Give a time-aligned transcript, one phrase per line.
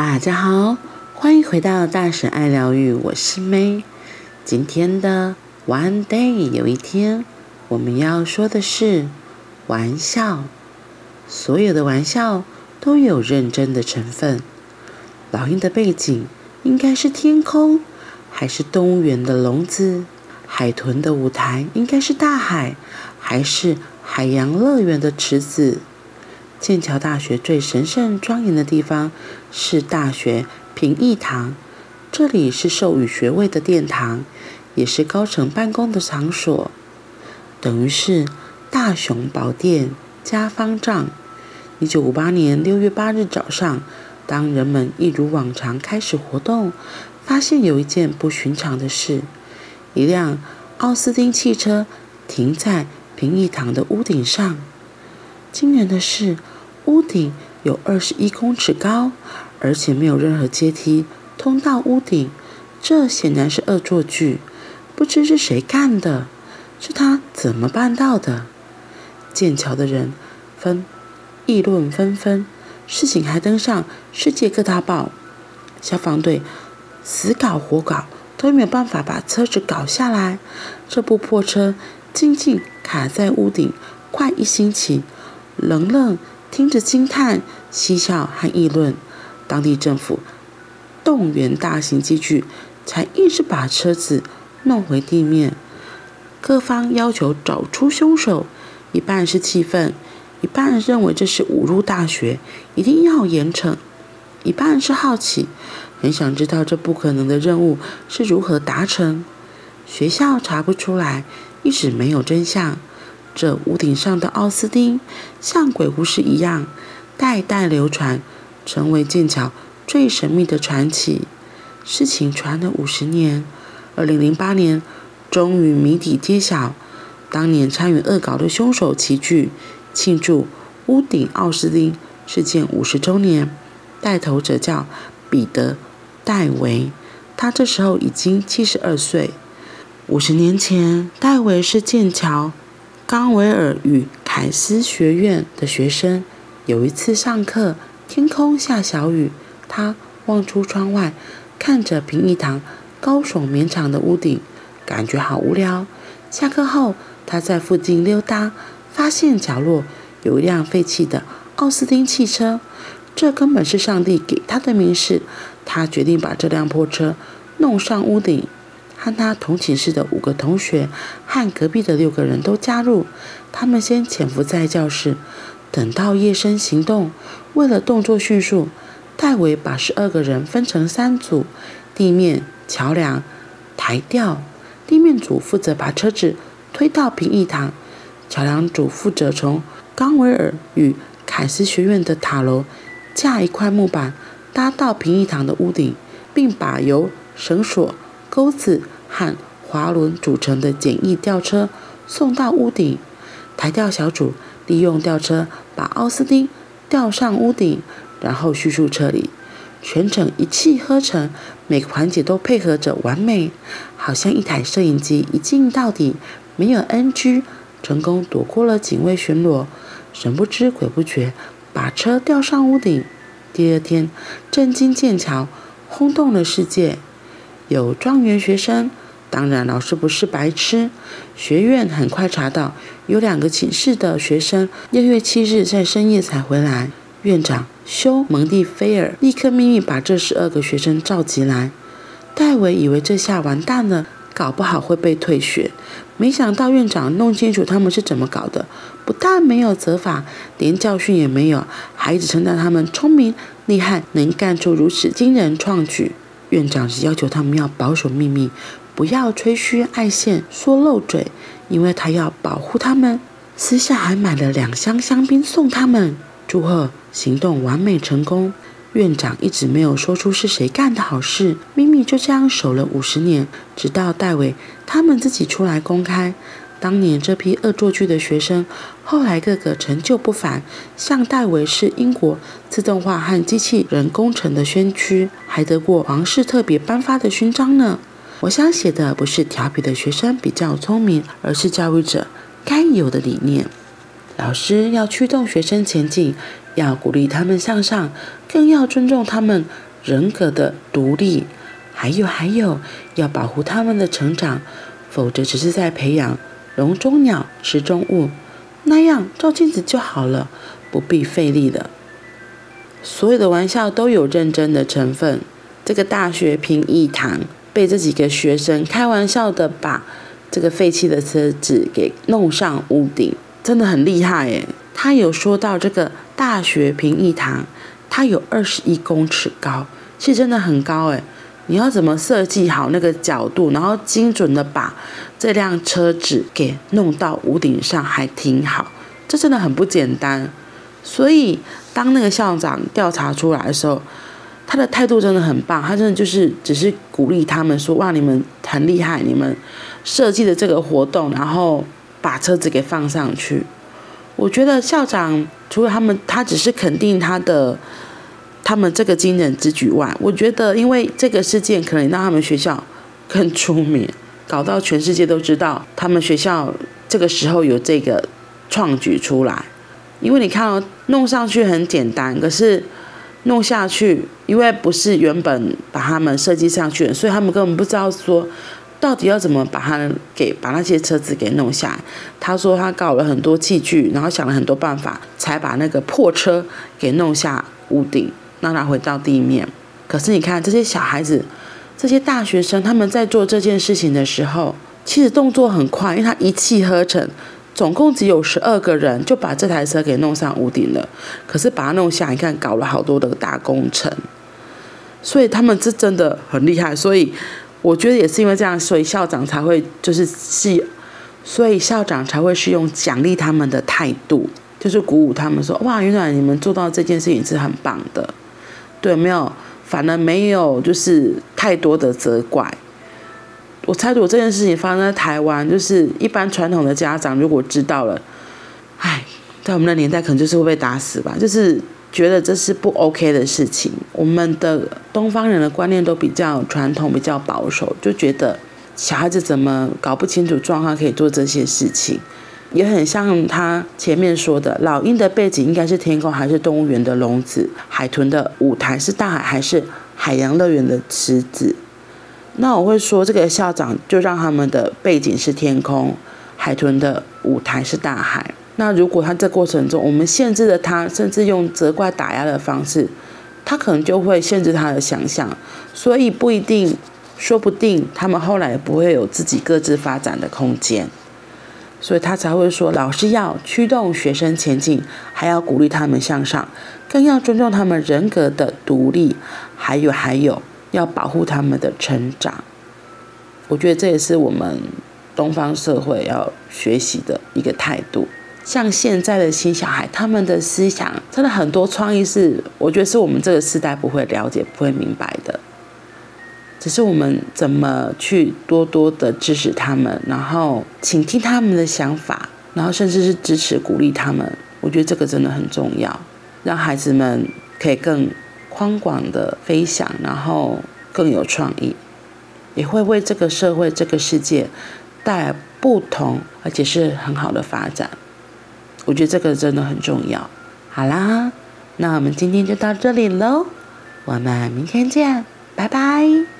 [0.00, 0.76] 大家好，
[1.12, 3.82] 欢迎回到大婶爱疗愈，我是 May。
[4.44, 5.34] 今天的
[5.66, 7.24] One Day 有一天，
[7.66, 9.08] 我们要说的是
[9.66, 10.44] 玩笑。
[11.26, 12.44] 所有的玩笑
[12.78, 14.40] 都有认真的成分。
[15.32, 16.26] 老鹰的背景
[16.62, 17.80] 应该是天空，
[18.30, 20.04] 还是动物园的笼子？
[20.46, 22.76] 海豚的舞台应该是大海，
[23.18, 25.78] 还是海洋乐园的池子？
[26.60, 29.12] 剑桥大学最神圣庄严的地方
[29.52, 30.44] 是大学
[30.74, 31.54] 评议堂，
[32.10, 34.24] 这里是授予学位的殿堂，
[34.74, 36.70] 也是高层办公的场所，
[37.60, 38.26] 等于是
[38.70, 39.90] 大雄宝殿
[40.24, 41.08] 加方丈。
[41.78, 43.80] 一九五八年六月八日早上，
[44.26, 46.72] 当人们一如往常开始活动，
[47.24, 49.22] 发现有一件不寻常的事：
[49.94, 50.38] 一辆
[50.78, 51.86] 奥斯汀汽车
[52.26, 54.58] 停在评议堂的屋顶上。
[55.52, 56.36] 惊人的是，
[56.84, 57.32] 屋顶
[57.62, 59.12] 有二十一公尺高，
[59.60, 61.04] 而且没有任何阶梯
[61.36, 62.30] 通到屋顶。
[62.80, 64.38] 这显然是恶作剧，
[64.94, 66.26] 不知是谁干的，
[66.78, 68.46] 是他怎么办到的？
[69.34, 70.12] 剑桥的人
[70.56, 70.84] 纷
[71.46, 72.46] 议论纷纷，
[72.86, 75.10] 事情还登上世界各大报。
[75.80, 76.42] 消防队
[77.02, 80.38] 死搞活搞都没有办法把车子搞下来，
[80.88, 81.74] 这部破车
[82.14, 83.72] 静静卡在屋顶
[84.12, 85.02] 快一星期。
[85.58, 86.16] 冷冷
[86.50, 88.94] 听着惊叹、嬉笑和议论，
[89.46, 90.20] 当地政府
[91.04, 92.44] 动员大型机具，
[92.86, 94.22] 才硬是把车子
[94.62, 95.54] 弄回地面。
[96.40, 98.46] 各方要求找出凶手，
[98.92, 99.92] 一半是气愤，
[100.40, 102.38] 一半认为这是侮辱大学，
[102.76, 103.74] 一定要严惩；
[104.44, 105.48] 一半是好奇，
[106.00, 107.76] 很想知道这不可能的任务
[108.08, 109.24] 是如何达成。
[109.86, 111.24] 学校查不出来，
[111.64, 112.78] 一直没有真相。
[113.38, 114.98] 这屋顶上的奥斯丁
[115.40, 116.66] 像鬼故事一样，
[117.16, 118.20] 代代流传，
[118.66, 119.52] 成为剑桥
[119.86, 121.22] 最神秘的传奇。
[121.84, 123.44] 事情传了五十年，
[123.94, 124.82] 二零零八年，
[125.30, 126.74] 终于谜底揭晓。
[127.30, 129.50] 当年参与恶搞的凶手齐聚，
[129.94, 130.48] 庆祝
[130.86, 131.96] 屋顶奥斯丁
[132.26, 133.54] 事件五十周年。
[134.00, 134.84] 带头者叫
[135.30, 135.74] 彼得·
[136.24, 136.90] 戴维，
[137.36, 139.30] 他这时候已经七十二岁。
[140.08, 142.50] 五十年前，戴维是剑桥。
[143.08, 146.22] 冈维尔与凯斯学院的学生
[146.66, 147.74] 有一次上课，
[148.06, 149.30] 天空下小雨，
[149.66, 149.94] 他
[150.26, 151.14] 望出窗外，
[151.58, 152.60] 看着评议堂
[153.00, 154.38] 高耸绵长的屋顶，
[154.84, 155.86] 感觉好无聊。
[156.30, 158.52] 下课后，他在附近溜达，
[158.92, 159.84] 发现角落
[160.22, 161.22] 有一辆废弃的
[161.56, 162.60] 奥斯汀汽车，
[163.16, 165.22] 这根本是上帝给他的明示。
[165.64, 167.16] 他决定把这辆破车
[167.56, 168.46] 弄上屋顶。
[168.98, 170.88] 和他同寝室的五个同学
[171.24, 173.06] 和隔壁的六个人都加入。
[173.52, 175.16] 他们先潜伏在教室，
[175.70, 177.12] 等到夜深行动。
[177.54, 178.68] 为了动作迅速，
[179.16, 181.46] 戴维把十二个人分成三组：
[181.94, 183.22] 地面、桥梁、
[183.76, 184.42] 台吊。
[184.86, 186.34] 地面组负责把车子
[186.72, 187.72] 推到评议堂，
[188.28, 189.62] 桥梁组负责从
[189.94, 192.64] 冈维尔与凯斯学院的塔楼
[193.14, 194.14] 架一块木板
[194.52, 195.94] 搭到评议堂的屋顶，
[196.32, 197.94] 并把由绳索。
[198.38, 199.34] 钩子和
[199.66, 201.68] 滑轮组成的简易吊车
[202.06, 202.96] 送到屋顶，
[203.56, 204.32] 抬吊小组
[204.68, 206.48] 利用吊车把奥斯汀
[206.88, 207.82] 吊上屋顶，
[208.20, 209.28] 然后迅速撤离。
[209.82, 211.28] 全程一气呵成，
[211.66, 213.50] 每个环节都配合着完美，
[213.96, 216.14] 好像一台摄影机一镜到底，
[216.54, 217.42] 没有 NG，
[217.82, 219.66] 成功躲过了警卫巡逻。
[220.12, 221.32] 神不知鬼不觉，
[221.72, 223.04] 把车吊上屋顶。
[223.52, 224.08] 第二天，
[224.52, 225.48] 震惊剑桥，
[225.88, 226.98] 轰动了世界。
[227.68, 228.90] 有状元学生，
[229.30, 230.90] 当然老师不是白痴。
[231.36, 232.74] 学院很快查到
[233.06, 236.90] 有两个寝室的学生，六月七日在深夜才回来。
[237.22, 241.70] 院长休蒙蒂菲尔立刻秘密把这十二个学生召集来。
[242.34, 245.72] 戴维以为这下完蛋了，搞不好会被退学。
[246.16, 248.66] 没想到院长弄清楚他们是怎么搞的，
[249.04, 250.24] 不但没有责罚，
[250.56, 253.34] 连教训也没有，还一直称赞他们聪明
[253.66, 256.12] 厉害，能干出如此惊人创举。
[256.50, 258.50] 院长只要求他们要保守秘密，
[258.94, 261.26] 不要吹嘘爱现、说漏嘴，
[261.68, 263.20] 因为他要保护他们。
[263.56, 266.16] 私下还买了两箱香槟送他们，
[266.46, 268.52] 祝贺行动完美成功。
[268.94, 273.46] 院长一直没有说出是谁干的好事，秘密就这样守了五十年，
[273.76, 274.54] 直到戴维
[274.86, 276.32] 他们自己出来公开。
[276.80, 278.64] 当年这批恶作剧的学生，
[279.10, 280.60] 后来个个成就不凡，
[280.94, 282.38] 像戴维是英国
[282.68, 287.98] 自动化和机器人工程的先驱，还得过皇室特别颁发的勋章呢。
[288.40, 292.26] 我想写的不是调皮的学生比较聪明，而是教育者
[292.66, 293.64] 该有的理念。
[294.36, 296.34] 老师要驱动学生前进，
[296.74, 298.12] 要鼓励他们向上，
[298.46, 299.64] 更要尊重他们
[300.04, 301.46] 人格的独立，
[301.94, 302.78] 还有还有
[303.14, 304.60] 要保护他们的成长，
[305.08, 306.36] 否则只是在培养
[306.76, 308.28] 笼中鸟、池中物，
[308.88, 310.48] 那样照镜子就好了，
[310.90, 311.88] 不必费力了。
[313.02, 315.40] 所有的玩笑都有认真的成分。
[315.84, 317.40] 这个大学评议堂
[317.72, 320.04] 被这几个学生开玩笑的把
[320.50, 324.66] 这个废弃的车子给弄上屋顶，真的很厉害诶。
[324.92, 327.64] 他有说到这个大学评议堂，
[328.10, 329.86] 它有二十一公尺高，
[330.18, 331.22] 是真的很高诶。
[331.68, 334.94] 你要怎么设计好那个角度，然后精准的把
[335.38, 338.90] 这辆车子给弄到屋顶上还挺好，
[339.26, 340.50] 这真的很不简单。
[341.04, 341.58] 所以
[341.94, 344.02] 当那个校长调查出来的时候，
[344.66, 349.56] 他的态度真的很棒，他真的就是只是鼓励他们说：“哇，你们很厉害，你们
[350.04, 351.82] 设计的这个活动，然后
[352.20, 353.62] 把车子给放上去。”
[354.36, 357.78] 我觉得校长除了他们，他只是肯定他的
[358.68, 362.84] 他们这个惊人之举外，我觉得因为这个事件可能让他们学校
[363.26, 364.06] 更出名，
[364.46, 366.74] 搞到全世界都知道他们学校
[367.08, 368.22] 这个时候有这个
[368.68, 369.64] 创举出来。
[370.20, 372.84] 因为你看哦，弄上去很简单，可是。
[373.44, 378.46] 弄下去，因为不是原本把他们设计上去的，所以他们根本不知道说
[379.00, 381.98] 到底要怎么把它给把那些车子给弄下来。
[382.38, 386.66] 他说他搞了很多器具，然后想了很多办法，才把那个破车
[386.98, 389.66] 给弄下屋顶，让它回到地面。
[390.06, 391.44] 可是你看这些小孩子，
[391.96, 394.74] 这些大学生，他们在做这件事情的时候，
[395.04, 397.28] 其实动作很快，因为他一气呵成。
[397.74, 401.08] 总共只有十二个人就把这台车给弄上屋顶了，
[401.46, 404.12] 可是把它弄下，你看搞了好多的大工程，
[405.22, 406.96] 所以他们是真的很厉害。
[406.96, 407.32] 所以
[407.80, 410.84] 我觉得也是因为这样，所以校长才会就是是，
[411.44, 414.50] 所以校长才会是用奖励他们的态度，
[414.80, 418.28] 就是鼓舞他们说：哇，原来你们做到这件事情是很棒的，
[419.00, 419.50] 对，没有，
[419.84, 422.72] 反而没有就是太多的责怪。
[423.86, 428.20] 我猜，如果这件事情发生在台湾，就是一般传统的家长如果知道了，
[428.98, 429.24] 哎，
[429.64, 431.80] 在我们的年代可能就是会被打死吧，就是
[432.12, 433.90] 觉得这是不 OK 的事情。
[434.12, 438.58] 我们的东方人的观念都比较传统，比较保守，就觉得
[438.94, 442.20] 小孩子怎么搞不清楚状况可以做这些事情，
[442.72, 449.82] 也很像他前面说的，老鹰的背景应该是天空还是动物园的笼子，海豚的舞台是大海还是
[450.14, 451.74] 海洋乐园的池子。
[452.56, 456.14] 那我会说，这个校长就让他们的背景是天空，
[456.56, 458.52] 海豚的舞台是大海。
[458.76, 463.08] 那如果他这过程中，我们限制了他，甚至用责怪打压的方式，
[463.64, 465.56] 他可能就会限制他的想象。
[465.94, 466.96] 所以不一定，
[467.36, 471.08] 说不定他们后来不会有自己各自发展的空间。
[472.00, 475.02] 所以他才会说，老师要驱动学生前进，
[475.32, 476.68] 还要鼓励他们向上，
[477.08, 479.36] 更要尊重他们人格的独立。
[479.76, 480.62] 还有，还有。
[480.90, 482.64] 要保护他们的成长，
[483.68, 484.80] 我觉得这也是我们
[485.36, 488.26] 东方社会要学习的一个态度。
[488.64, 495.60] 像现在的新小孩，他们的思想真的很多创意，是我觉得是我们这个时代不会了解、不会明白的。
[496.80, 504.50] 只是我们怎么去多多的支持他们，然后倾听他们的想法，然后甚至是支持、鼓励他们。
[504.80, 506.20] 我觉得这个真的很重要，
[506.64, 508.28] 让孩子们可以更。
[508.70, 510.78] 宽广的飞翔，然后
[511.12, 511.96] 更有创意，
[512.76, 514.68] 也会为这个社会、这个世界
[515.24, 518.08] 带来不同而且是很好的发展。
[519.04, 520.48] 我觉得这个真的很重要。
[520.90, 521.50] 好啦，
[521.96, 523.66] 那我们今天就到这里喽，
[524.26, 525.44] 我们明天见，
[525.74, 526.57] 拜拜。